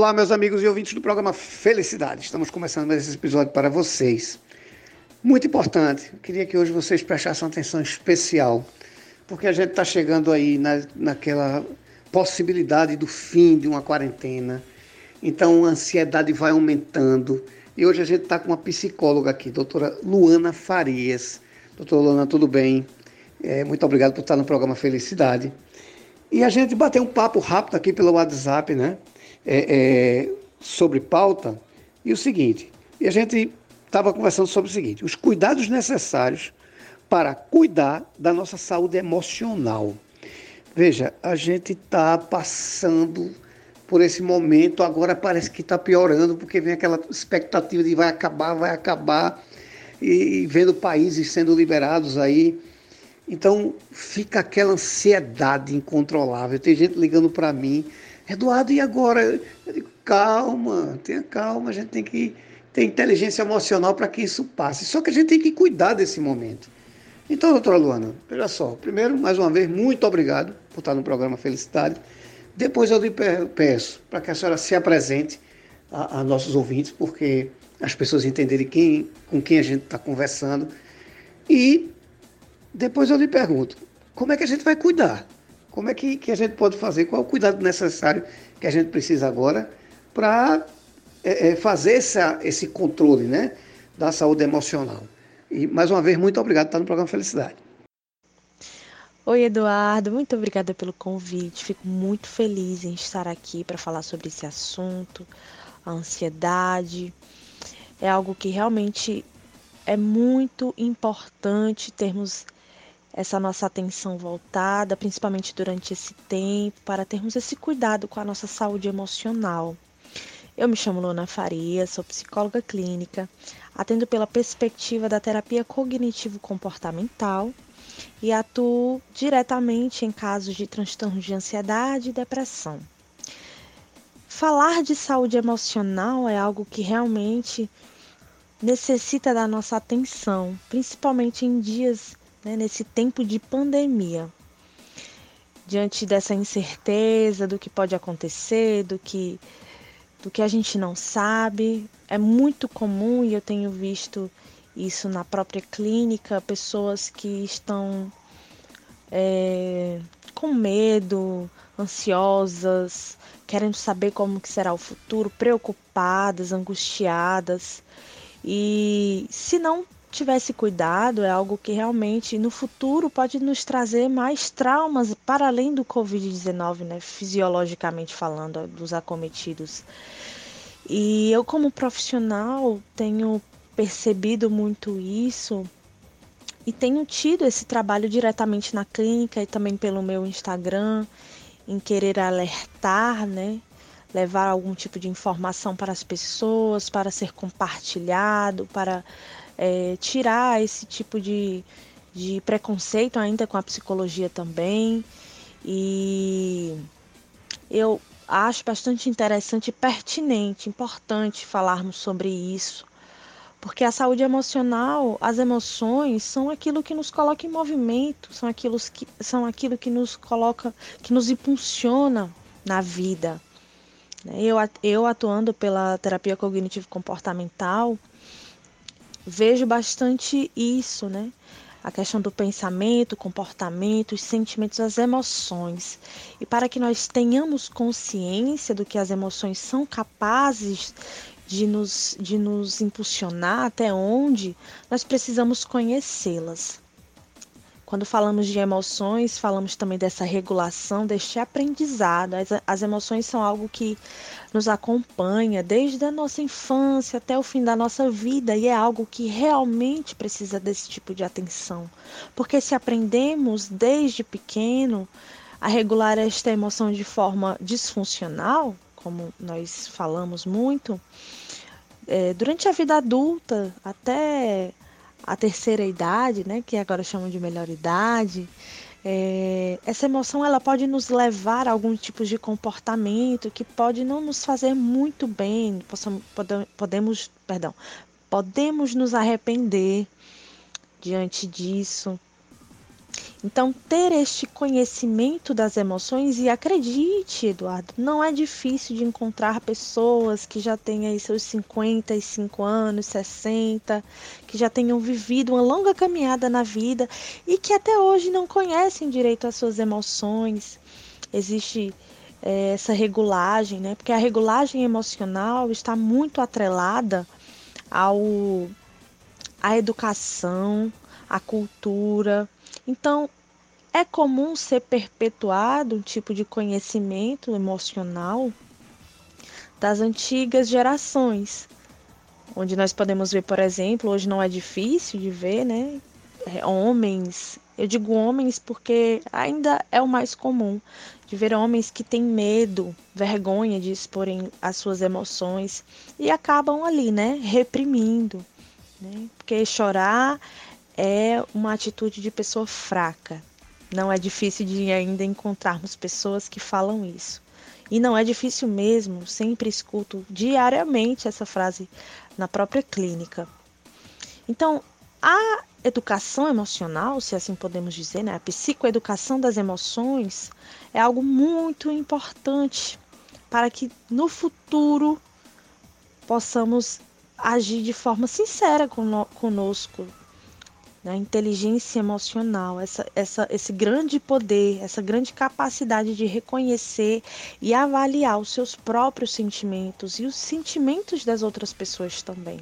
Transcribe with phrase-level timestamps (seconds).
[0.00, 2.22] Olá, meus amigos e ouvintes do programa Felicidade.
[2.22, 4.40] Estamos começando mais esse episódio para vocês.
[5.22, 8.64] Muito importante, eu queria que hoje vocês prestassem atenção especial,
[9.26, 11.62] porque a gente está chegando aí na, naquela
[12.10, 14.62] possibilidade do fim de uma quarentena.
[15.22, 17.44] Então a ansiedade vai aumentando.
[17.76, 21.42] E hoje a gente está com uma psicóloga aqui, doutora Luana Farias.
[21.76, 22.86] Doutora Luana, tudo bem?
[23.44, 25.52] É, muito obrigado por estar no programa Felicidade.
[26.32, 28.96] E a gente bateu um papo rápido aqui pelo WhatsApp, né?
[29.44, 31.60] É, é, sobre pauta.
[32.04, 32.70] E o seguinte,
[33.00, 33.50] e a gente
[33.86, 36.52] estava conversando sobre o seguinte: os cuidados necessários
[37.08, 39.94] para cuidar da nossa saúde emocional.
[40.74, 43.34] Veja, a gente está passando
[43.88, 48.54] por esse momento, agora parece que está piorando, porque vem aquela expectativa de vai acabar,
[48.54, 49.44] vai acabar,
[50.00, 52.56] e, e vendo países sendo liberados aí.
[53.28, 56.58] Então fica aquela ansiedade incontrolável.
[56.60, 57.84] Tem gente ligando para mim,
[58.32, 59.40] Eduardo, e agora?
[59.66, 62.34] Eu digo, calma, tenha calma, a gente tem que
[62.72, 64.84] ter inteligência emocional para que isso passe.
[64.84, 66.70] Só que a gente tem que cuidar desse momento.
[67.28, 68.76] Então, doutora Luana, veja só.
[68.80, 71.96] Primeiro, mais uma vez, muito obrigado por estar no programa Felicidade.
[72.56, 75.40] Depois eu lhe peço para que a senhora se apresente
[75.90, 80.68] a, a, nossos ouvintes, porque as pessoas entenderem quem, com quem a gente está conversando.
[81.48, 81.90] E
[82.74, 83.76] depois eu lhe pergunto,
[84.14, 85.26] como é que a gente vai cuidar?
[85.70, 87.04] Como é que, que a gente pode fazer?
[87.06, 88.24] Qual é o cuidado necessário
[88.60, 89.70] que a gente precisa agora
[90.12, 90.66] para
[91.22, 93.56] é, é, fazer essa, esse controle né,
[93.96, 95.02] da saúde emocional.
[95.50, 97.56] E, mais uma vez, muito obrigado por estar no programa Felicidade.
[99.26, 101.64] Oi, Eduardo, muito obrigada pelo convite.
[101.64, 105.26] Fico muito feliz em estar aqui para falar sobre esse assunto,
[105.84, 107.12] a ansiedade.
[108.00, 109.22] É algo que realmente
[109.84, 112.46] é muito importante termos
[113.12, 118.46] essa nossa atenção voltada, principalmente durante esse tempo, para termos esse cuidado com a nossa
[118.46, 119.76] saúde emocional.
[120.56, 123.28] Eu me chamo Lona Faria, sou psicóloga clínica,
[123.74, 127.52] atendo pela perspectiva da terapia cognitivo-comportamental
[128.22, 132.78] e atuo diretamente em casos de transtornos de ansiedade e depressão.
[134.28, 137.68] Falar de saúde emocional é algo que realmente
[138.62, 144.28] necessita da nossa atenção, principalmente em dias, né, nesse tempo de pandemia.
[145.66, 149.38] Diante dessa incerteza do que pode acontecer, do que
[150.22, 151.88] do que a gente não sabe.
[152.08, 154.30] É muito comum e eu tenho visto
[154.76, 158.12] isso na própria clínica, pessoas que estão
[159.10, 160.00] é,
[160.34, 167.82] com medo, ansiosas, querendo saber como que será o futuro, preocupadas, angustiadas.
[168.44, 174.50] E se não tivesse cuidado, é algo que realmente no futuro pode nos trazer mais
[174.50, 177.00] traumas para além do Covid-19, né?
[177.00, 179.84] fisiologicamente falando, dos acometidos.
[180.88, 183.40] E eu, como profissional, tenho
[183.76, 185.64] percebido muito isso
[186.66, 191.06] e tenho tido esse trabalho diretamente na clínica e também pelo meu Instagram,
[191.66, 193.60] em querer alertar, né?
[194.12, 199.04] Levar algum tipo de informação para as pessoas, para ser compartilhado, para
[199.62, 201.62] é, tirar esse tipo de,
[202.14, 205.04] de preconceito ainda com a psicologia também.
[205.62, 206.74] E
[207.70, 212.86] eu acho bastante interessante e pertinente, importante falarmos sobre isso,
[213.60, 218.78] porque a saúde emocional, as emoções são aquilo que nos coloca em movimento, são aquilo
[218.80, 222.34] que, são aquilo que nos coloca, que nos impulsiona
[222.64, 223.38] na vida.
[224.24, 227.98] Eu, eu atuando pela terapia cognitivo comportamental,
[229.26, 231.30] vejo bastante isso, né?
[231.82, 235.98] A questão do pensamento, comportamento, os sentimentos, as emoções.
[236.38, 240.94] E para que nós tenhamos consciência do que as emoções são capazes
[241.46, 244.56] de nos, de nos impulsionar, até onde,
[244.90, 246.80] nós precisamos conhecê-las.
[247.90, 252.34] Quando falamos de emoções, falamos também dessa regulação, deste aprendizado.
[252.34, 253.98] As, as, emoções são algo que
[254.54, 259.04] nos acompanha desde a nossa infância até o fim da nossa vida e é algo
[259.10, 261.90] que realmente precisa desse tipo de atenção.
[262.36, 265.08] Porque se aprendemos desde pequeno
[265.60, 271.00] a regular esta emoção de forma disfuncional, como nós falamos muito,
[272.06, 274.72] é, durante a vida adulta, até
[275.30, 278.48] a terceira idade, né, que agora chamam de melhor idade,
[279.04, 284.20] é, essa emoção ela pode nos levar a alguns tipos de comportamento que pode não
[284.20, 286.20] nos fazer muito bem, possamos,
[286.76, 287.72] podemos, perdão,
[288.28, 290.04] podemos nos arrepender
[291.00, 292.18] diante disso.
[293.42, 300.44] Então, ter este conhecimento das emoções, e acredite, Eduardo, não é difícil de encontrar pessoas
[300.44, 304.04] que já aí seus 55 anos, 60,
[304.46, 307.08] que já tenham vivido uma longa caminhada na vida
[307.46, 310.78] e que até hoje não conhecem direito as suas emoções.
[311.32, 311.94] Existe
[312.42, 313.94] é, essa regulagem, né?
[313.94, 317.26] Porque a regulagem emocional está muito atrelada
[317.90, 318.68] ao
[319.62, 320.92] à educação,
[321.28, 322.48] à cultura,
[322.86, 323.28] então,
[323.92, 328.52] é comum ser perpetuado um tipo de conhecimento emocional
[329.80, 331.68] das antigas gerações,
[332.54, 336.00] onde nós podemos ver, por exemplo, hoje não é difícil de ver, né?
[336.46, 340.80] É, homens, eu digo homens porque ainda é o mais comum,
[341.26, 345.84] de ver homens que têm medo, vergonha de exporem as suas emoções
[346.18, 348.44] e acabam ali, né, reprimindo,
[349.00, 349.28] né?
[349.38, 350.40] Porque chorar
[351.02, 353.42] é uma atitude de pessoa fraca.
[353.90, 357.40] Não é difícil de ainda encontrarmos pessoas que falam isso.
[357.90, 361.88] E não é difícil mesmo, sempre escuto diariamente essa frase
[362.36, 363.48] na própria clínica.
[364.46, 364.82] Então,
[365.22, 370.50] a educação emocional, se assim podemos dizer, né, a psicoeducação das emoções,
[370.92, 372.98] é algo muito importante
[373.48, 375.18] para que no futuro
[376.26, 377.00] possamos
[377.38, 380.06] agir de forma sincera conosco,
[381.02, 381.16] né?
[381.16, 387.22] inteligência emocional, essa, essa, esse grande poder, essa grande capacidade de reconhecer
[387.60, 392.60] e avaliar os seus próprios sentimentos e os sentimentos das outras pessoas também.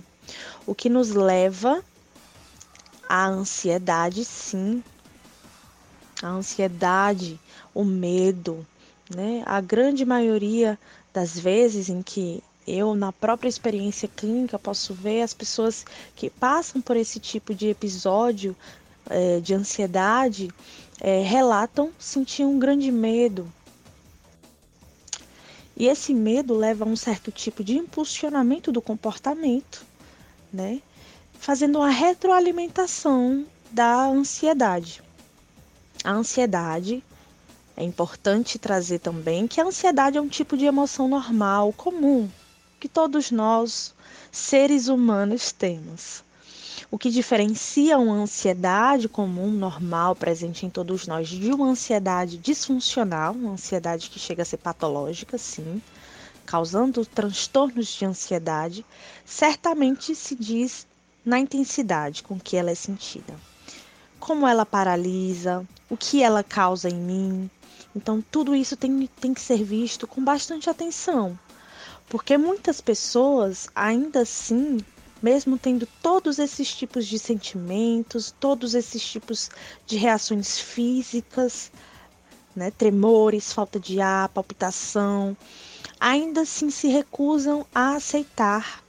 [0.67, 1.82] O que nos leva
[3.08, 4.82] à ansiedade, sim.
[6.23, 7.41] A ansiedade,
[7.75, 8.67] o medo,
[9.08, 9.43] né?
[9.46, 10.79] A grande maioria
[11.12, 15.85] das vezes em que eu, na própria experiência clínica, posso ver as pessoas
[16.15, 18.55] que passam por esse tipo de episódio
[19.09, 20.50] é, de ansiedade
[21.00, 23.50] é, relatam sentir um grande medo.
[25.76, 29.87] E esse medo leva a um certo tipo de impulsionamento do comportamento,
[30.53, 30.82] né?
[31.38, 35.00] Fazendo uma retroalimentação da ansiedade.
[36.03, 37.03] A ansiedade
[37.76, 42.29] é importante trazer também que a ansiedade é um tipo de emoção normal, comum,
[42.78, 43.92] que todos nós,
[44.30, 46.22] seres humanos, temos.
[46.90, 53.32] O que diferencia uma ansiedade comum, normal, presente em todos nós, de uma ansiedade disfuncional,
[53.32, 55.82] uma ansiedade que chega a ser patológica, sim,
[56.46, 58.86] causando transtornos de ansiedade,
[59.26, 60.86] certamente se diz
[61.24, 63.34] na intensidade com que ela é sentida.
[64.20, 67.50] Como ela paralisa, o que ela causa em mim.
[67.94, 71.38] Então, tudo isso tem, tem que ser visto com bastante atenção
[72.08, 74.78] porque muitas pessoas, ainda assim,
[75.22, 79.50] mesmo tendo todos esses tipos de sentimentos, todos esses tipos
[79.87, 81.70] de reações físicas,
[82.56, 85.37] né, tremores, falta de ar, palpitação,
[86.00, 88.82] ainda assim se recusam a aceitar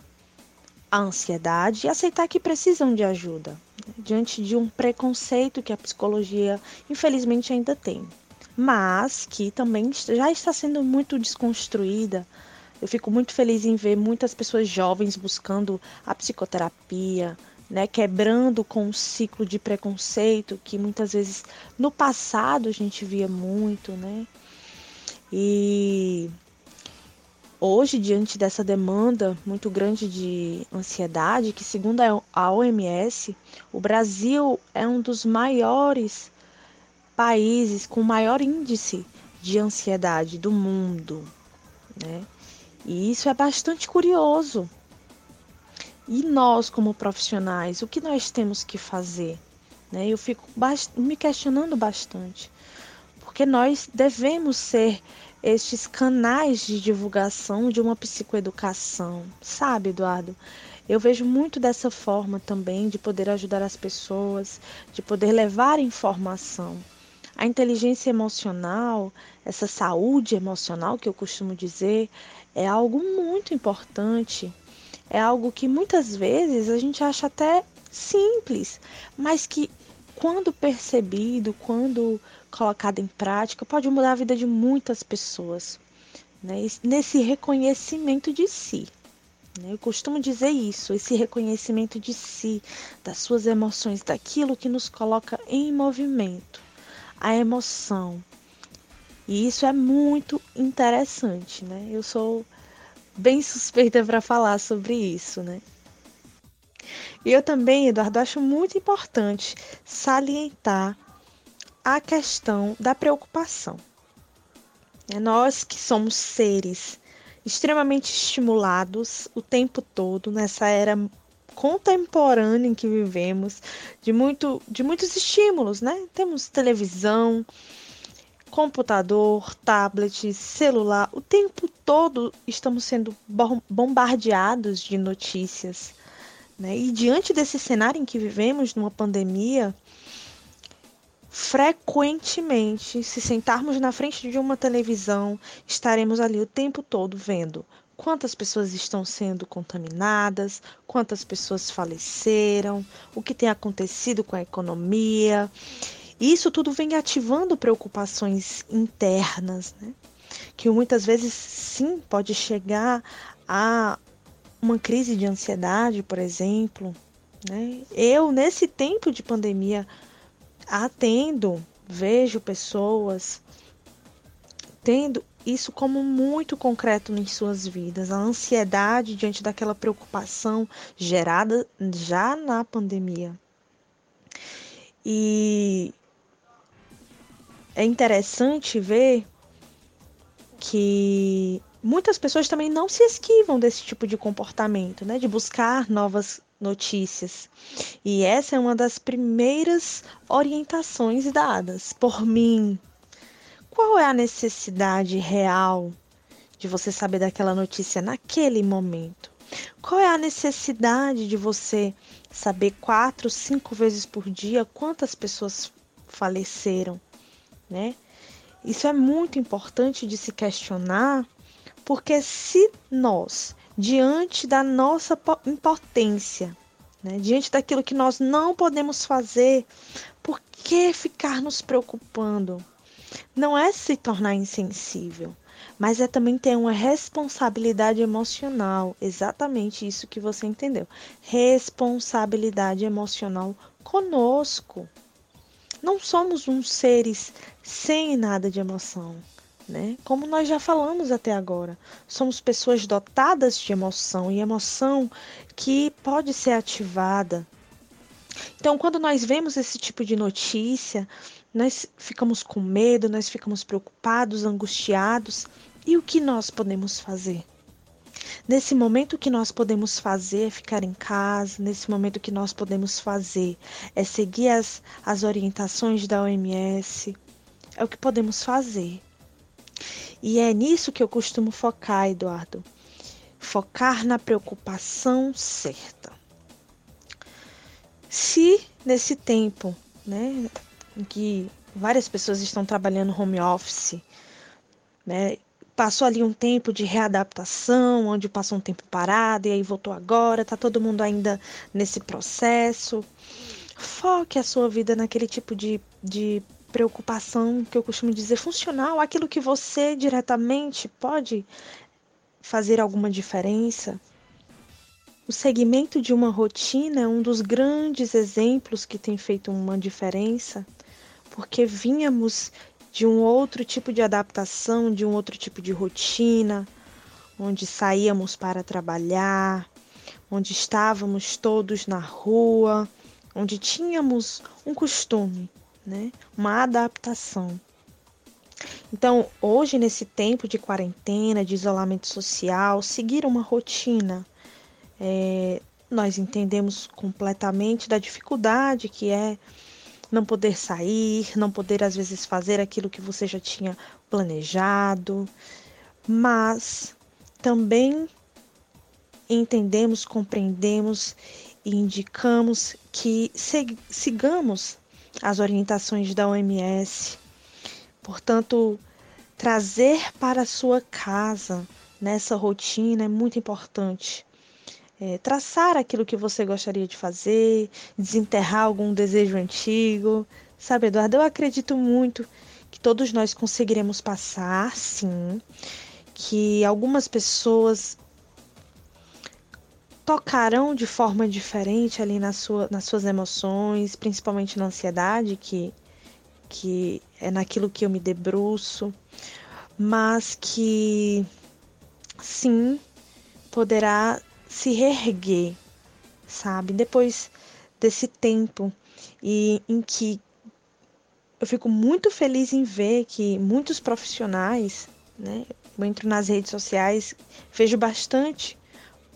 [0.91, 5.77] a ansiedade e aceitar que precisam de ajuda, né, diante de um preconceito que a
[5.77, 8.07] psicologia, infelizmente, ainda tem,
[8.55, 12.25] mas que também já está sendo muito desconstruída
[12.81, 17.37] eu fico muito feliz em ver muitas pessoas jovens buscando a psicoterapia,
[17.69, 21.43] né, quebrando com o ciclo de preconceito que muitas vezes
[21.77, 24.25] no passado a gente via muito, né?
[25.31, 26.31] E
[27.59, 32.01] hoje, diante dessa demanda muito grande de ansiedade, que segundo
[32.33, 33.35] a OMS,
[33.71, 36.31] o Brasil é um dos maiores
[37.15, 39.05] países com maior índice
[39.41, 41.23] de ansiedade do mundo,
[42.01, 42.23] né?
[42.85, 44.69] E isso é bastante curioso.
[46.07, 49.37] E nós, como profissionais, o que nós temos que fazer?
[49.91, 50.07] Né?
[50.07, 50.43] Eu fico
[50.97, 52.49] me questionando bastante,
[53.19, 55.01] porque nós devemos ser
[55.41, 60.35] estes canais de divulgação de uma psicoeducação, sabe, Eduardo?
[60.87, 64.59] Eu vejo muito dessa forma também de poder ajudar as pessoas,
[64.91, 66.77] de poder levar informação.
[67.35, 69.13] A inteligência emocional,
[69.45, 72.09] essa saúde emocional que eu costumo dizer,
[72.55, 74.53] é algo muito importante.
[75.09, 78.79] É algo que muitas vezes a gente acha até simples,
[79.17, 79.69] mas que
[80.15, 82.19] quando percebido, quando
[82.51, 85.79] colocado em prática, pode mudar a vida de muitas pessoas.
[86.43, 86.67] Né?
[86.83, 88.87] Nesse reconhecimento de si.
[89.59, 89.73] Né?
[89.73, 92.61] Eu costumo dizer isso, esse reconhecimento de si,
[93.03, 96.61] das suas emoções, daquilo que nos coloca em movimento.
[97.19, 98.23] A emoção,
[99.29, 101.87] e isso é muito interessante, né?
[101.91, 102.43] Eu sou
[103.15, 105.61] bem suspeita para falar sobre isso, né?
[107.23, 109.53] E eu também, Eduardo, acho muito importante
[109.85, 110.97] salientar
[111.83, 113.77] a questão da preocupação.
[115.13, 116.99] É nós que somos seres
[117.45, 120.97] extremamente estimulados o tempo todo nessa era
[121.53, 123.61] contemporânea em que vivemos,
[124.01, 126.07] de, muito, de muitos estímulos, né?
[126.15, 127.45] Temos televisão,
[128.49, 133.15] computador, tablet, celular, o tempo todo estamos sendo
[133.69, 135.93] bombardeados de notícias.
[136.57, 136.77] Né?
[136.77, 139.73] E diante desse cenário em que vivemos, numa pandemia,
[141.29, 147.65] frequentemente, se sentarmos na frente de uma televisão, estaremos ali o tempo todo vendo
[147.99, 155.51] quantas pessoas estão sendo contaminadas, quantas pessoas faleceram, o que tem acontecido com a economia.
[156.19, 159.93] Isso tudo vem ativando preocupações internas, né?
[160.55, 163.03] que muitas vezes sim pode chegar
[163.47, 163.97] a
[164.61, 166.93] uma crise de ansiedade, por exemplo.
[167.49, 167.81] Né?
[167.91, 169.87] Eu, nesse tempo de pandemia,
[170.67, 173.41] atendo, vejo pessoas
[174.83, 182.35] tendo isso como muito concreto em suas vidas, a ansiedade diante daquela preocupação gerada já
[182.35, 183.33] na pandemia.
[185.05, 185.93] E
[187.79, 189.25] é interessante ver
[190.59, 195.17] que muitas pessoas também não se esquivam desse tipo de comportamento, né?
[195.17, 197.47] De buscar novas notícias.
[198.03, 202.77] E essa é uma das primeiras orientações dadas por mim.
[203.69, 205.93] Qual é a necessidade real
[206.57, 209.31] de você saber daquela notícia naquele momento?
[209.81, 211.93] Qual é a necessidade de você
[212.29, 215.71] saber quatro, cinco vezes por dia quantas pessoas
[216.09, 216.99] faleceram,
[217.69, 217.95] né?
[218.63, 221.25] Isso é muito importante de se questionar,
[221.85, 226.55] porque se nós diante da nossa impotência,
[227.01, 227.17] né?
[227.17, 229.65] diante daquilo que nós não podemos fazer,
[230.21, 232.63] por que ficar nos preocupando?
[233.33, 235.33] Não é se tornar insensível,
[235.79, 238.95] mas é também ter uma responsabilidade emocional.
[239.01, 240.85] Exatamente isso que você entendeu.
[241.21, 244.87] Responsabilidade emocional conosco.
[245.81, 247.31] Não somos uns seres
[247.69, 249.15] sem nada de emoção
[249.69, 249.95] né?
[250.03, 255.09] Como nós já falamos até agora, somos pessoas dotadas de emoção e emoção
[255.55, 257.47] que pode ser ativada.
[258.59, 261.07] Então, quando nós vemos esse tipo de notícia,
[261.53, 265.45] nós ficamos com medo, nós ficamos preocupados, angustiados.
[265.85, 267.43] E o que nós podemos fazer?
[268.47, 271.61] Nesse momento, o que nós podemos fazer é ficar em casa.
[271.61, 273.57] Nesse momento, o que nós podemos fazer
[273.95, 277.15] é seguir as, as orientações da OMS.
[277.79, 279.01] É o que podemos fazer.
[280.21, 282.61] E é nisso que eu costumo focar, Eduardo.
[283.39, 286.11] Focar na preocupação certa.
[288.09, 289.73] Se nesse tempo,
[290.05, 290.49] né,
[290.97, 294.01] em que várias pessoas estão trabalhando home office,
[295.05, 295.37] né,
[295.73, 300.43] passou ali um tempo de readaptação, onde passou um tempo parado e aí voltou agora,
[300.43, 301.39] tá todo mundo ainda
[301.73, 303.05] nesse processo.
[303.77, 309.27] Foque a sua vida naquele tipo de, de preocupação que eu costumo dizer funcional, aquilo
[309.27, 311.45] que você diretamente pode
[312.41, 313.99] fazer alguma diferença.
[315.27, 320.65] O segmento de uma rotina é um dos grandes exemplos que tem feito uma diferença,
[321.29, 322.51] porque vínhamos
[322.91, 326.67] de um outro tipo de adaptação, de um outro tipo de rotina,
[327.39, 329.69] onde saíamos para trabalhar,
[330.31, 332.89] onde estávamos todos na rua,
[333.35, 335.49] onde tínhamos um costume
[335.89, 336.11] né?
[336.37, 337.59] Uma adaptação.
[338.93, 344.25] Então, hoje, nesse tempo de quarentena, de isolamento social, seguir uma rotina,
[344.99, 349.37] é, nós entendemos completamente da dificuldade que é
[350.11, 353.77] não poder sair, não poder às vezes fazer aquilo que você já tinha
[354.09, 355.27] planejado,
[356.07, 356.95] mas
[357.41, 358.07] também
[359.29, 361.15] entendemos, compreendemos
[361.63, 364.77] e indicamos que sigamos
[365.21, 367.17] as orientações da OMS.
[368.01, 368.79] Portanto,
[369.37, 371.67] trazer para a sua casa
[372.01, 374.25] nessa rotina é muito importante.
[375.01, 380.27] É, traçar aquilo que você gostaria de fazer, desenterrar algum desejo antigo.
[380.57, 382.27] Sabe, Eduardo, eu acredito muito
[382.69, 385.41] que todos nós conseguiremos passar, sim,
[386.13, 387.97] que algumas pessoas
[390.09, 395.71] tocarão de forma diferente ali na sua, nas suas emoções, principalmente na ansiedade, que,
[396.49, 398.91] que é naquilo que eu me debruço,
[399.77, 401.23] mas que
[402.19, 402.79] sim
[403.51, 405.53] poderá se reerguer,
[406.27, 406.73] sabe?
[406.73, 407.29] Depois
[407.79, 408.73] desse tempo
[409.21, 410.19] e em que
[411.39, 414.89] eu fico muito feliz em ver que muitos profissionais,
[415.19, 415.45] né,
[415.77, 417.13] eu entro nas redes sociais,
[417.53, 418.57] vejo bastante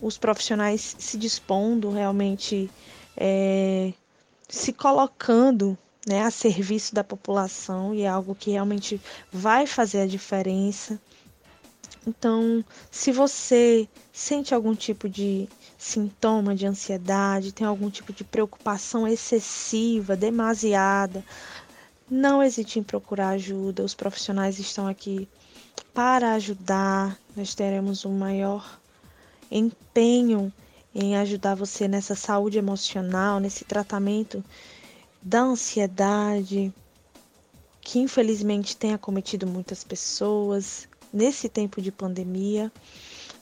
[0.04, 2.70] os profissionais se dispondo realmente,
[3.16, 3.90] é,
[4.46, 9.00] se colocando né, a serviço da população e é algo que realmente
[9.32, 11.00] vai fazer a diferença.
[12.06, 19.08] Então, se você sente algum tipo de sintoma de ansiedade, tem algum tipo de preocupação
[19.08, 21.24] excessiva, demasiada,
[22.10, 23.82] não hesite em procurar ajuda.
[23.82, 25.26] Os profissionais estão aqui
[25.94, 27.18] para ajudar.
[27.34, 28.83] Nós teremos um maior
[29.56, 30.52] empenho
[30.92, 34.44] em ajudar você nessa saúde emocional, nesse tratamento
[35.22, 36.72] da ansiedade,
[37.80, 42.72] que infelizmente tem acometido muitas pessoas nesse tempo de pandemia,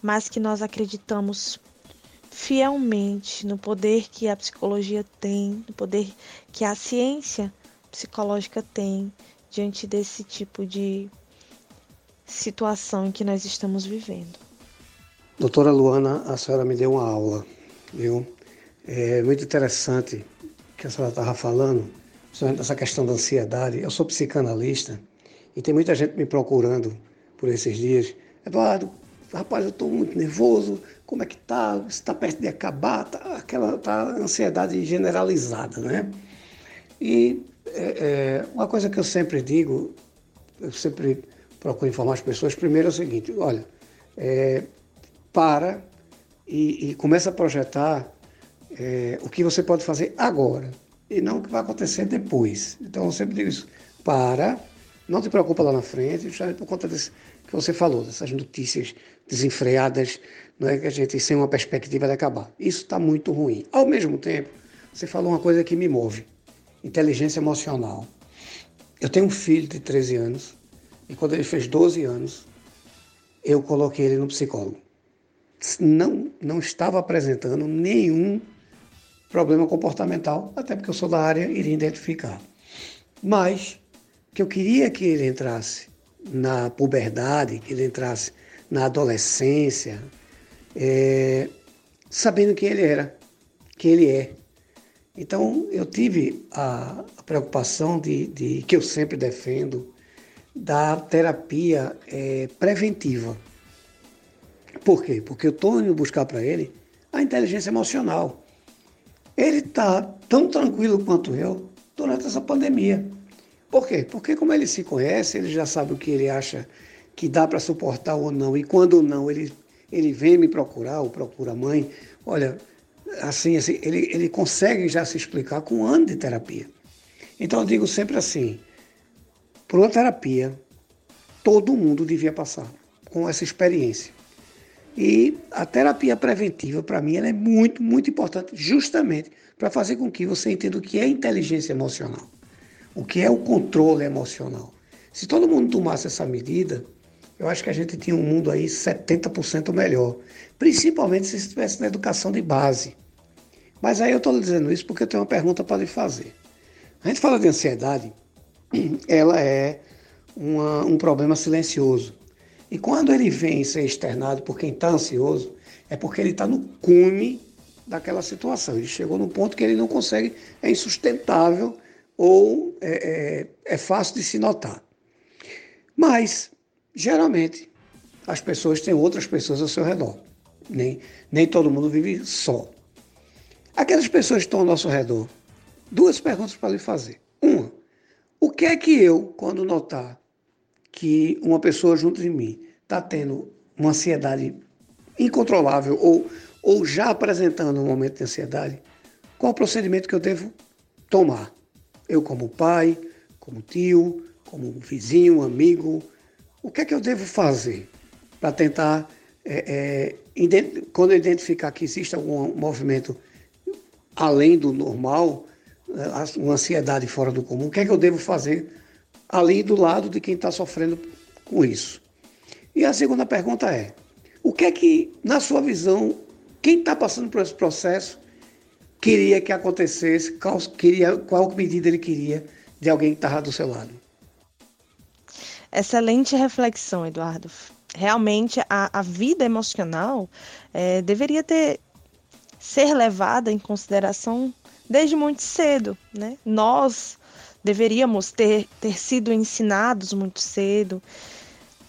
[0.02, 1.58] mas que nós acreditamos
[2.30, 6.12] fielmente no poder que a psicologia tem, no poder
[6.50, 7.52] que a ciência
[7.90, 9.12] psicológica tem
[9.50, 11.10] diante desse tipo de
[12.26, 14.41] situação em que nós estamos vivendo.
[15.38, 17.44] Doutora Luana, a senhora me deu uma aula,
[17.92, 18.24] viu?
[18.86, 20.24] É muito interessante
[20.76, 21.90] que a senhora estava falando,
[22.28, 23.80] principalmente essa questão da ansiedade.
[23.80, 25.00] Eu sou psicanalista
[25.56, 26.94] e tem muita gente me procurando
[27.38, 28.14] por esses dias.
[28.44, 28.90] Eduardo,
[29.32, 31.82] rapaz, eu estou muito nervoso, como é que tá?
[31.88, 33.04] Está perto de acabar?
[33.04, 36.10] Tá, aquela tá ansiedade generalizada, né?
[37.00, 39.94] E é, é, uma coisa que eu sempre digo,
[40.60, 41.24] eu sempre
[41.58, 43.64] procuro informar as pessoas, primeiro é o seguinte, olha,
[44.16, 44.64] é,
[45.32, 45.82] para
[46.46, 48.12] e, e, começa a projetar
[48.70, 50.70] é, o que você pode fazer agora
[51.08, 52.76] e não o que vai acontecer depois.
[52.80, 53.66] Então eu sempre digo isso,
[54.04, 54.58] para,
[55.08, 57.10] não te preocupa lá na frente, já por conta desse,
[57.46, 58.94] que você falou, dessas notícias
[59.28, 60.20] desenfreadas,
[60.58, 62.50] não é que a gente sem uma perspectiva de acabar.
[62.58, 63.64] Isso está muito ruim.
[63.72, 64.50] Ao mesmo tempo,
[64.92, 66.26] você falou uma coisa que me move
[66.84, 68.06] inteligência emocional.
[69.00, 70.54] Eu tenho um filho de 13 anos
[71.08, 72.46] e quando ele fez 12 anos,
[73.44, 74.80] eu coloquei ele no psicólogo.
[75.78, 78.40] Não, não estava apresentando nenhum
[79.30, 82.40] problema comportamental, até porque eu sou da área e iria identificar.
[83.22, 83.80] Mas
[84.34, 85.88] que eu queria que ele entrasse
[86.30, 88.32] na puberdade, que ele entrasse
[88.70, 90.02] na adolescência,
[90.74, 91.48] é,
[92.10, 93.16] sabendo quem ele era,
[93.76, 94.32] que ele é.
[95.16, 99.92] Então, eu tive a, a preocupação de, de, que eu sempre defendo,
[100.54, 103.36] da terapia é, preventiva.
[104.84, 105.20] Por quê?
[105.20, 106.72] Porque eu estou indo buscar para ele
[107.12, 108.44] a inteligência emocional.
[109.36, 113.04] Ele está tão tranquilo quanto eu durante essa pandemia.
[113.70, 114.06] Por quê?
[114.08, 116.68] Porque como ele se conhece, ele já sabe o que ele acha
[117.14, 118.56] que dá para suportar ou não.
[118.56, 119.52] E quando não, ele,
[119.90, 121.88] ele vem me procurar ou procura a mãe.
[122.26, 122.58] Olha,
[123.20, 126.66] assim, assim ele, ele consegue já se explicar com um ano de terapia.
[127.38, 128.60] Então eu digo sempre assim,
[129.66, 130.58] por uma terapia,
[131.42, 132.66] todo mundo devia passar
[133.10, 134.12] com essa experiência.
[134.96, 140.10] E a terapia preventiva, para mim, ela é muito, muito importante, justamente para fazer com
[140.10, 142.28] que você entenda o que é inteligência emocional,
[142.94, 144.72] o que é o controle emocional.
[145.12, 146.84] Se todo mundo tomasse essa medida,
[147.38, 150.16] eu acho que a gente tinha um mundo aí 70% melhor,
[150.58, 152.96] principalmente se estivesse na educação de base.
[153.80, 156.34] Mas aí eu estou dizendo isso porque eu tenho uma pergunta para lhe fazer.
[157.02, 158.12] A gente fala de ansiedade,
[159.08, 159.80] ela é
[160.36, 162.14] uma, um problema silencioso.
[162.72, 165.54] E quando ele vem ser externado por quem está ansioso,
[165.90, 167.38] é porque ele está no cume
[167.86, 168.78] daquela situação.
[168.78, 170.32] Ele chegou num ponto que ele não consegue,
[170.62, 171.76] é insustentável
[172.16, 174.82] ou é, é, é fácil de se notar.
[175.94, 176.50] Mas,
[176.94, 177.70] geralmente,
[178.26, 180.16] as pessoas têm outras pessoas ao seu redor.
[180.70, 180.98] Nem,
[181.30, 182.70] nem todo mundo vive só.
[183.76, 185.28] Aquelas pessoas que estão ao nosso redor,
[185.90, 187.20] duas perguntas para lhe fazer.
[187.42, 187.70] Uma,
[188.40, 190.21] o que é que eu, quando notar
[190.92, 194.54] que uma pessoa junto de mim está tendo uma ansiedade
[195.18, 196.30] incontrolável ou,
[196.62, 198.80] ou já apresentando um momento de ansiedade,
[199.38, 200.52] qual o procedimento que eu devo
[201.08, 201.52] tomar?
[202.08, 202.96] Eu, como pai,
[203.40, 206.02] como tio, como vizinho, amigo,
[206.62, 207.88] o que é que eu devo fazer
[208.38, 209.08] para tentar,
[209.44, 213.16] é, é, quando eu identificar que existe algum movimento
[214.14, 215.46] além do normal,
[215.88, 216.04] né,
[216.36, 218.81] uma ansiedade fora do comum, o que é que eu devo fazer
[219.32, 220.98] ali do lado de quem está sofrendo
[221.44, 222.00] com isso?
[222.76, 223.94] E a segunda pergunta é:
[224.42, 226.14] o que é que, na sua visão,
[226.60, 228.20] quem está passando por esse processo
[229.00, 232.46] queria que acontecesse, qual, queria, qual medida ele queria
[232.80, 233.90] de alguém que estava do seu lado?
[235.72, 237.50] Excelente reflexão, Eduardo.
[237.96, 240.28] Realmente, a, a vida emocional
[240.72, 241.80] é, deveria ter
[242.58, 244.54] ser levada em consideração
[244.88, 246.38] desde muito cedo, né?
[246.44, 247.18] Nós
[247.62, 251.02] deveríamos ter, ter sido ensinados muito cedo,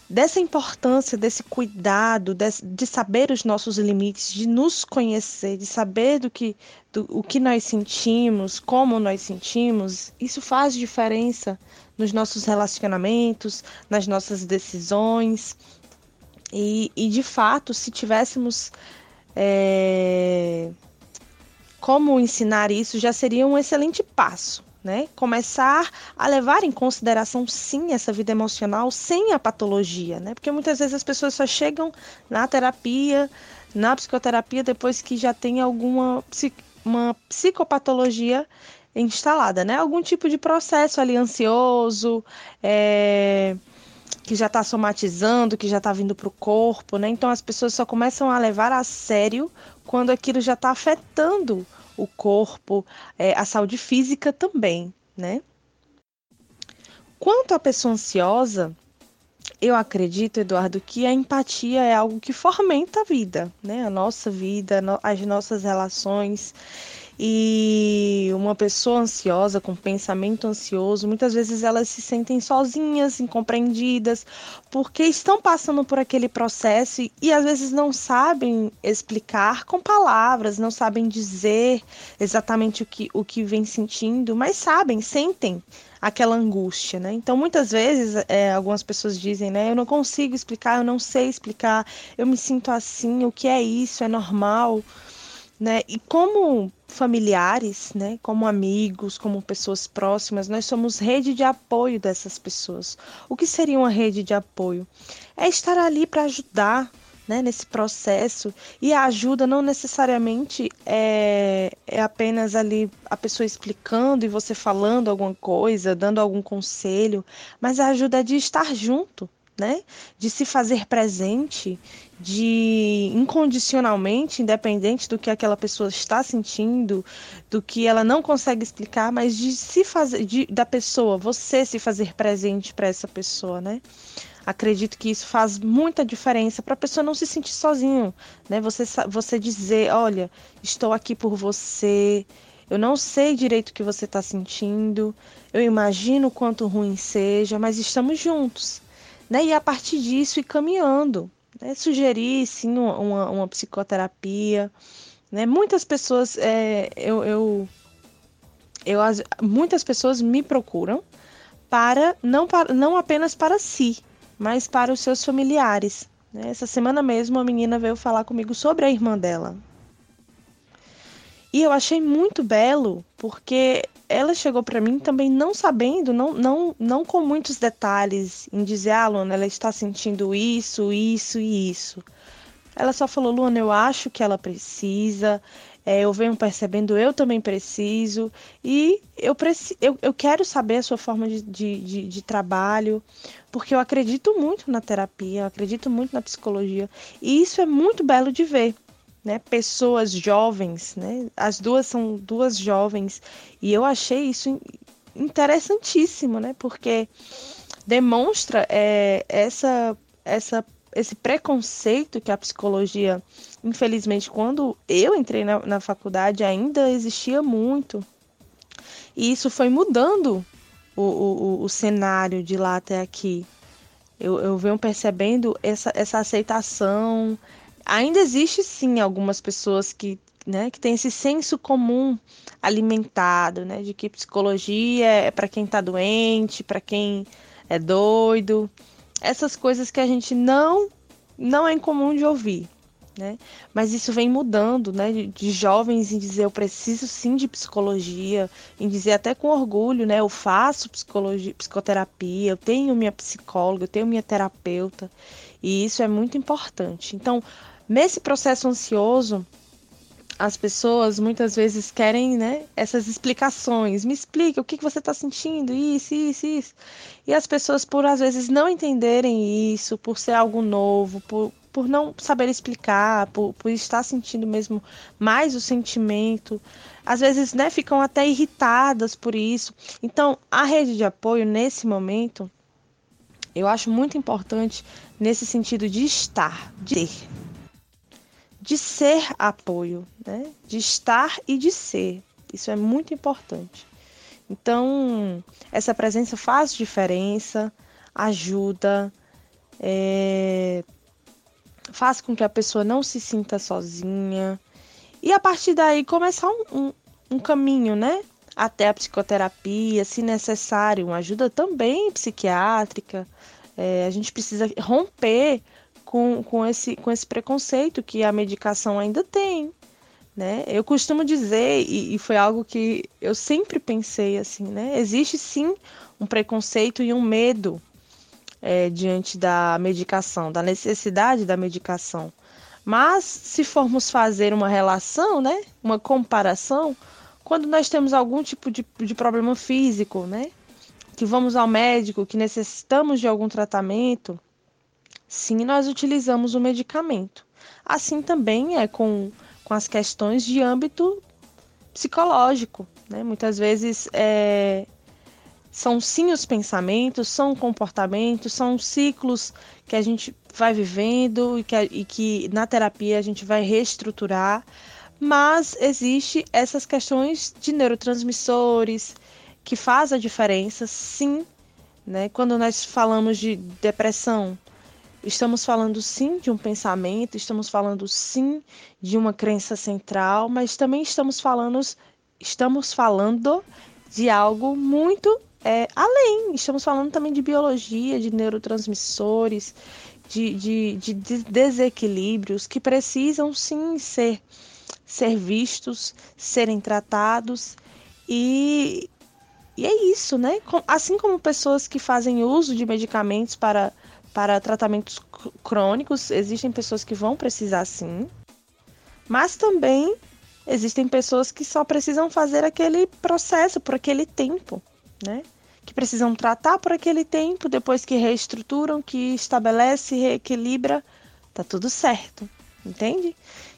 [0.09, 6.19] dessa importância, desse cuidado, de, de, saber os nossos limites, de nos conhecer, de saber
[6.19, 6.55] do que,
[6.91, 11.59] do, o que nós sentimos, como nós sentimos, isso faz diferença
[11.97, 15.57] nos nossos relacionamentos, nas nossas decisões.
[16.51, 18.71] E, e de fato, se tivéssemos
[19.36, 20.69] é,
[21.81, 25.07] como ensinar isso, já seria um excelente passo né?
[25.15, 30.33] Começar a levar em consideração sim essa vida emocional sem a patologia, né?
[30.33, 31.91] Porque muitas vezes as pessoas só chegam
[32.29, 33.29] na terapia,
[33.73, 36.23] na psicoterapia depois que já tem alguma
[36.85, 38.45] uma psicopatologia
[38.95, 39.77] instalada, né?
[39.77, 42.23] Algum tipo de processo ali ansioso,
[42.61, 43.55] é,
[44.23, 47.07] que já está somatizando, que já está vindo para o corpo, né?
[47.07, 49.51] Então as pessoas só começam a levar a sério
[49.85, 51.65] quando aquilo já está afetando
[51.97, 52.86] o corpo,
[53.17, 55.41] é, a saúde física também, né?
[57.19, 58.75] Quanto à pessoa ansiosa,
[59.62, 63.86] eu acredito, Eduardo, que a empatia é algo que fomenta a vida, né?
[63.86, 66.53] A nossa vida, as nossas relações.
[67.19, 74.26] E uma pessoa ansiosa, com pensamento ansioso, muitas vezes elas se sentem sozinhas, incompreendidas,
[74.71, 80.58] porque estão passando por aquele processo e, e às vezes não sabem explicar com palavras,
[80.58, 81.82] não sabem dizer
[82.19, 85.62] exatamente o que, o que vem sentindo, mas sabem, sentem
[86.02, 87.13] aquela angústia, né?
[87.13, 89.71] Então, muitas vezes, é, algumas pessoas dizem, né?
[89.71, 91.86] Eu não consigo explicar, eu não sei explicar,
[92.17, 94.04] eu me sinto assim, o que é isso?
[94.04, 94.84] É normal?
[95.59, 95.81] Né?
[95.87, 102.37] E como familiares, né, como amigos, como pessoas próximas, nós somos rede de apoio dessas
[102.37, 102.97] pessoas.
[103.29, 104.85] O que seria uma rede de apoio?
[105.35, 106.91] É estar ali para ajudar,
[107.27, 108.53] né, nesse processo.
[108.81, 115.09] E a ajuda não necessariamente é, é apenas ali a pessoa explicando e você falando
[115.09, 117.23] alguma coisa, dando algum conselho,
[117.59, 119.81] mas a ajuda é de estar junto, né?
[120.17, 121.79] De se fazer presente,
[122.19, 127.05] de incondicionalmente, independente do que aquela pessoa está sentindo,
[127.49, 131.77] do que ela não consegue explicar, mas de se fazer, de, da pessoa, você se
[131.79, 133.81] fazer presente para essa pessoa, né?
[134.45, 138.13] Acredito que isso faz muita diferença para a pessoa não se sentir sozinho,
[138.49, 138.59] né?
[138.59, 140.29] Você, você dizer, olha,
[140.61, 142.25] estou aqui por você,
[142.69, 145.15] eu não sei direito o que você está sentindo,
[145.53, 148.81] eu imagino quanto ruim seja, mas estamos juntos
[149.29, 149.45] né?
[149.45, 151.75] E a partir disso ir caminhando, né?
[151.75, 154.71] Sugerir sim uma, uma psicoterapia,
[155.31, 155.45] né?
[155.45, 157.69] Muitas pessoas, é, eu, eu,
[158.86, 158.99] eu,
[159.41, 161.03] muitas pessoas me procuram
[161.69, 163.97] para não, para, não apenas para si,
[164.38, 166.07] mas para os seus familiares.
[166.31, 166.49] Né?
[166.49, 169.55] Essa semana mesmo a menina veio falar comigo sobre a irmã dela.
[171.51, 173.83] E eu achei muito belo, porque
[174.13, 178.91] ela chegou para mim também não sabendo, não, não, não com muitos detalhes em dizer,
[178.91, 182.04] ah, Luana, ela está sentindo isso, isso e isso.
[182.76, 185.41] Ela só falou, Luana, eu acho que ela precisa,
[185.86, 188.32] é, eu venho percebendo, eu também preciso,
[188.63, 193.02] e eu, preci eu, eu quero saber a sua forma de, de, de, de trabalho,
[193.52, 196.89] porque eu acredito muito na terapia, eu acredito muito na psicologia,
[197.21, 198.76] e isso é muito belo de ver
[199.23, 201.27] né, pessoas jovens, né?
[201.36, 203.21] As duas são duas jovens
[203.62, 204.59] e eu achei isso
[205.15, 206.55] interessantíssimo, né?
[206.57, 207.07] Porque
[207.88, 213.21] demonstra é, essa essa esse preconceito que a psicologia,
[213.63, 218.05] infelizmente, quando eu entrei na, na faculdade ainda existia muito
[219.15, 220.45] e isso foi mudando
[220.95, 223.45] o, o, o cenário de lá até aqui.
[224.19, 227.38] Eu, eu venho percebendo essa, essa aceitação,
[227.85, 232.17] ainda existe sim algumas pessoas que, né, que têm esse senso comum
[232.61, 237.25] alimentado, né, de que psicologia é para quem está doente, para quem
[237.69, 238.69] é doido,
[239.21, 240.89] essas coisas que a gente não
[241.37, 242.69] não é incomum de ouvir,
[243.17, 243.37] né?
[243.73, 245.11] Mas isso vem mudando, né?
[245.11, 250.05] De, de, jovens em dizer eu preciso sim de psicologia, em dizer até com orgulho,
[250.05, 250.19] né?
[250.19, 255.09] Eu faço psicologia, psicoterapia, eu tenho minha psicóloga, eu tenho minha terapeuta,
[255.61, 257.15] e isso é muito importante.
[257.15, 257.41] Então,
[257.87, 259.45] Nesse processo ansioso,
[260.39, 264.03] as pessoas muitas vezes querem né, essas explicações.
[264.05, 266.73] Me explica o que, que você está sentindo, isso, isso, isso.
[267.27, 271.87] E as pessoas, por às vezes não entenderem isso, por ser algo novo, por, por
[271.87, 274.81] não saber explicar, por, por estar sentindo mesmo
[275.19, 276.61] mais o sentimento,
[277.05, 279.73] às vezes né, ficam até irritadas por isso.
[280.01, 282.49] Então, a rede de apoio, nesse momento,
[283.53, 284.83] eu acho muito importante
[285.19, 287.09] nesse sentido de estar, de ter
[288.63, 290.49] de ser apoio, né?
[290.65, 292.23] de estar e de ser.
[292.54, 293.86] Isso é muito importante.
[294.49, 297.73] Então, essa presença faz diferença,
[298.15, 299.12] ajuda,
[299.82, 300.82] é,
[301.91, 304.58] faz com que a pessoa não se sinta sozinha.
[305.21, 306.93] E a partir daí começar um, um,
[307.32, 308.23] um caminho, né?
[308.56, 313.28] Até a psicoterapia, se necessário, uma ajuda também psiquiátrica.
[313.76, 315.62] É, a gente precisa romper
[316.13, 319.73] com, com, esse, com esse preconceito que a medicação ainda tem.
[320.38, 320.63] Né?
[320.67, 324.99] Eu costumo dizer, e, e foi algo que eu sempre pensei assim, né?
[324.99, 325.73] Existe sim
[326.19, 327.82] um preconceito e um medo
[328.62, 332.32] é, diante da medicação, da necessidade da medicação.
[332.86, 336.95] Mas se formos fazer uma relação, né, uma comparação,
[337.43, 340.52] quando nós temos algum tipo de, de problema físico, né,
[341.15, 344.39] que vamos ao médico, que necessitamos de algum tratamento,
[345.33, 347.43] sim, nós utilizamos o medicamento.
[347.83, 349.31] Assim também é com,
[349.63, 351.23] com as questões de âmbito
[351.91, 352.87] psicológico.
[353.09, 353.23] Né?
[353.23, 354.85] Muitas vezes é,
[355.71, 359.51] são sim os pensamentos, são comportamentos, são ciclos
[359.87, 364.63] que a gente vai vivendo e que, e que na terapia a gente vai reestruturar,
[365.19, 369.15] mas existe essas questões de neurotransmissores
[369.63, 371.43] que faz a diferença, sim,
[372.05, 372.29] né?
[372.29, 374.57] Quando nós falamos de depressão,
[375.23, 378.62] estamos falando sim de um pensamento, estamos falando sim
[379.01, 381.79] de uma crença central, mas também estamos falando
[382.39, 383.63] estamos falando
[384.09, 389.73] de algo muito é, além, estamos falando também de biologia, de neurotransmissores,
[390.27, 394.41] de, de, de desequilíbrios que precisam sim ser,
[395.05, 397.77] ser vistos, serem tratados
[398.27, 399.09] e,
[399.77, 400.59] e é isso, né?
[400.86, 403.93] Assim como pessoas que fazem uso de medicamentos para,
[404.33, 405.21] para tratamentos
[405.63, 408.27] crônicos, existem pessoas que vão precisar sim,
[409.27, 410.15] mas também
[410.65, 414.81] existem pessoas que só precisam fazer aquele processo por aquele tempo,
[415.25, 415.43] né?
[415.85, 421.03] que precisam tratar por aquele tempo, depois que reestruturam, que estabelece, reequilibra,
[421.53, 422.49] tá tudo certo,
[422.85, 423.35] entende?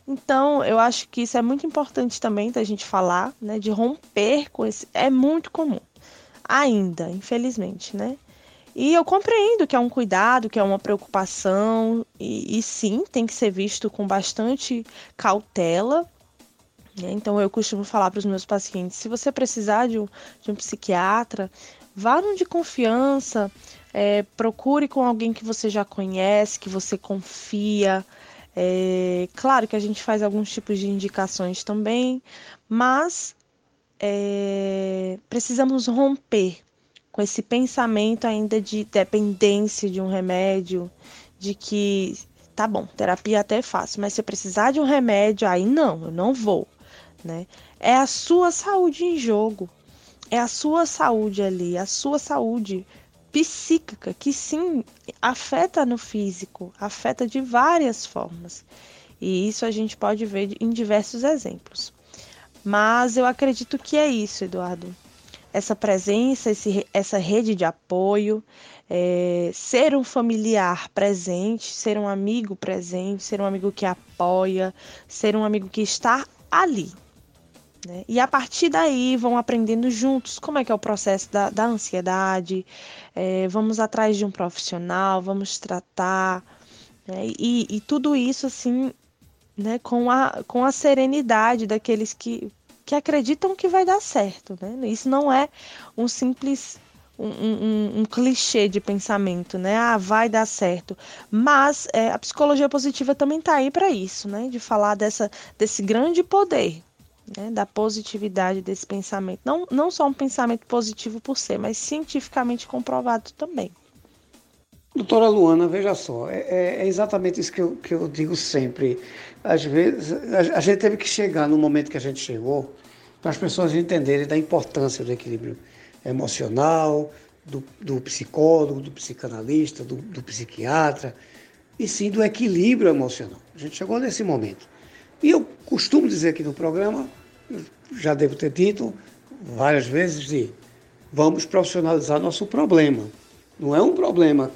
[0.08, 4.52] Então, eu acho que isso é muito importante também da gente falar, né, de romper
[4.52, 5.80] com esse, é muito comum.
[6.48, 8.16] Ainda, infelizmente, né?
[8.76, 13.26] E eu compreendo que é um cuidado, que é uma preocupação, e, e sim, tem
[13.26, 14.86] que ser visto com bastante
[15.16, 16.10] cautela,
[17.00, 17.12] né?
[17.12, 20.08] então, eu costumo falar para os meus pacientes: se você precisar de um,
[20.42, 21.50] de um psiquiatra,
[21.96, 23.50] Vá num de confiança,
[23.94, 28.06] é, procure com alguém que você já conhece, que você confia.
[28.54, 32.22] É, claro que a gente faz alguns tipos de indicações também,
[32.68, 33.34] mas
[33.98, 36.65] é, precisamos romper
[37.16, 40.92] com esse pensamento ainda de dependência de um remédio,
[41.40, 42.20] de que
[42.54, 46.12] tá bom, terapia até é fácil, mas se precisar de um remédio, aí não, eu
[46.12, 46.68] não vou,
[47.24, 47.48] né?
[47.80, 49.70] É a sua saúde em jogo
[50.30, 52.86] é a sua saúde ali, a sua saúde
[53.32, 54.84] psíquica, que sim
[55.22, 58.66] afeta no físico, afeta de várias formas.
[59.22, 61.94] E isso a gente pode ver em diversos exemplos.
[62.62, 64.94] Mas eu acredito que é isso, Eduardo.
[65.56, 68.44] Essa presença, esse, essa rede de apoio,
[68.90, 74.74] é, ser um familiar presente, ser um amigo presente, ser um amigo que apoia,
[75.08, 76.92] ser um amigo que está ali,
[77.86, 78.04] né?
[78.08, 81.66] E a partir daí vão aprendendo juntos como é que é o processo da, da
[81.66, 82.66] ansiedade,
[83.16, 86.44] é, vamos atrás de um profissional, vamos tratar,
[87.08, 87.28] né?
[87.38, 88.92] e, e tudo isso assim,
[89.56, 92.52] né, com, a, com a serenidade daqueles que,
[92.86, 94.58] que acreditam que vai dar certo.
[94.62, 94.88] Né?
[94.88, 95.50] Isso não é
[95.98, 96.78] um simples
[97.18, 99.78] um, um, um, clichê de pensamento, né?
[99.78, 100.98] Ah, vai dar certo.
[101.32, 104.50] Mas é, a psicologia positiva também está aí para isso, né?
[104.50, 106.84] De falar dessa, desse grande poder
[107.38, 109.40] né, da positividade desse pensamento.
[109.44, 113.72] Não, não só um pensamento positivo por ser, mas cientificamente comprovado também.
[114.96, 118.98] Doutora Luana, veja só, é, é, é exatamente isso que eu, que eu digo sempre.
[119.44, 122.74] Às vezes, a, a gente teve que chegar no momento que a gente chegou
[123.22, 125.58] para as pessoas entenderem da importância do equilíbrio
[126.06, 127.12] emocional,
[127.46, 131.14] do, do psicólogo, do psicanalista, do, do psiquiatra,
[131.78, 133.40] e sim do equilíbrio emocional.
[133.54, 134.66] A gente chegou nesse momento.
[135.22, 137.10] E eu costumo dizer aqui no programa,
[137.98, 138.94] já devo ter dito
[139.42, 140.50] várias vezes, de
[141.12, 143.04] vamos profissionalizar nosso problema.
[143.60, 144.52] Não é um problema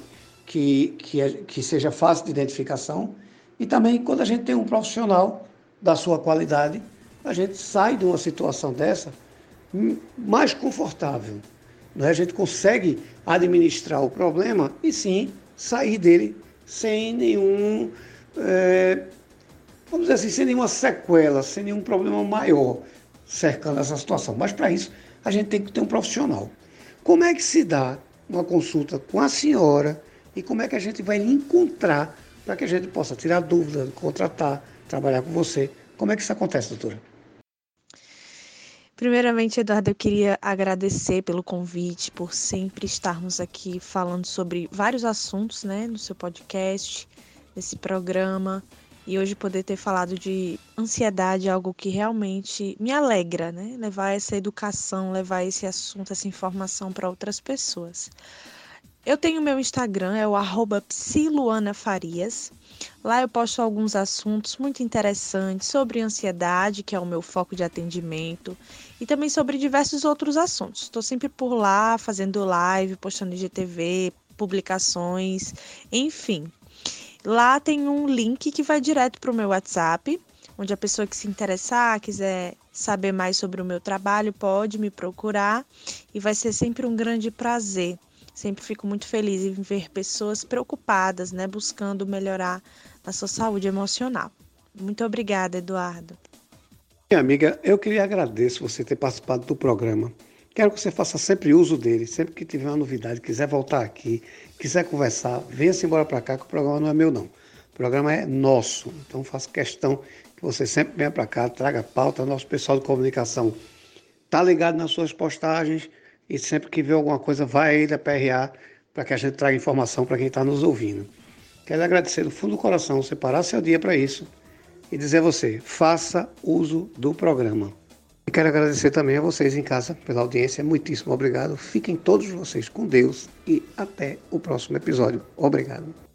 [0.50, 3.14] que, que, que seja fácil de identificação.
[3.56, 5.46] E também, quando a gente tem um profissional
[5.80, 6.82] da sua qualidade,
[7.24, 9.12] a gente sai de uma situação dessa
[10.18, 11.36] mais confortável.
[11.94, 12.10] Não é?
[12.10, 16.36] A gente consegue administrar o problema e sim sair dele
[16.66, 17.88] sem nenhum
[18.36, 19.04] é,
[19.88, 22.78] vamos dizer assim, sem nenhuma sequela, sem nenhum problema maior
[23.24, 24.34] cercando essa situação.
[24.36, 24.90] Mas para isso,
[25.24, 26.50] a gente tem que ter um profissional.
[27.04, 27.96] Como é que se dá
[28.28, 30.02] uma consulta com a senhora
[30.34, 33.40] e como é que a gente vai lhe encontrar para que a gente possa tirar
[33.40, 35.70] dúvidas, contratar, trabalhar com você?
[35.96, 37.00] Como é que isso acontece, doutora?
[38.96, 45.64] Primeiramente, Eduardo, eu queria agradecer pelo convite, por sempre estarmos aqui falando sobre vários assuntos,
[45.64, 47.08] né, no seu podcast,
[47.56, 48.62] nesse programa,
[49.06, 54.36] e hoje poder ter falado de ansiedade, algo que realmente me alegra, né, levar essa
[54.36, 58.10] educação, levar esse assunto, essa informação para outras pessoas.
[59.10, 60.80] Eu tenho meu Instagram, é o arroba
[61.74, 62.52] Farias.
[63.02, 67.64] Lá eu posto alguns assuntos muito interessantes sobre ansiedade, que é o meu foco de
[67.64, 68.56] atendimento,
[69.00, 70.82] e também sobre diversos outros assuntos.
[70.82, 75.54] Estou sempre por lá, fazendo live, postando IGTV, publicações,
[75.90, 76.46] enfim.
[77.24, 80.20] Lá tem um link que vai direto para o meu WhatsApp,
[80.56, 84.88] onde a pessoa que se interessar, quiser saber mais sobre o meu trabalho, pode me
[84.88, 85.66] procurar
[86.14, 87.98] e vai ser sempre um grande prazer
[88.40, 92.62] Sempre fico muito feliz em ver pessoas preocupadas, né, buscando melhorar
[93.04, 94.32] a sua saúde emocional.
[94.74, 96.16] Muito obrigada, Eduardo.
[97.10, 100.10] Minha amiga, eu queria agradecer você ter participado do programa.
[100.54, 102.06] Quero que você faça sempre uso dele.
[102.06, 104.22] Sempre que tiver uma novidade, quiser voltar aqui,
[104.58, 107.24] quiser conversar, venha-se embora para cá, que o programa não é meu, não.
[107.24, 108.90] O programa é nosso.
[109.06, 110.00] Então, faço questão
[110.34, 112.24] que você sempre venha para cá, traga pauta.
[112.24, 113.54] Nosso pessoal de comunicação
[114.24, 115.90] está ligado nas suas postagens
[116.30, 118.52] e sempre que vê alguma coisa, vai aí da PRA
[118.94, 121.06] para que a gente traga informação para quem está nos ouvindo.
[121.66, 124.26] Quero agradecer do fundo do coração, separar seu dia para isso
[124.92, 127.72] e dizer a você, faça uso do programa.
[128.26, 131.56] E quero agradecer também a vocês em casa pela audiência, muitíssimo obrigado.
[131.56, 135.22] Fiquem todos vocês com Deus e até o próximo episódio.
[135.36, 136.09] Obrigado.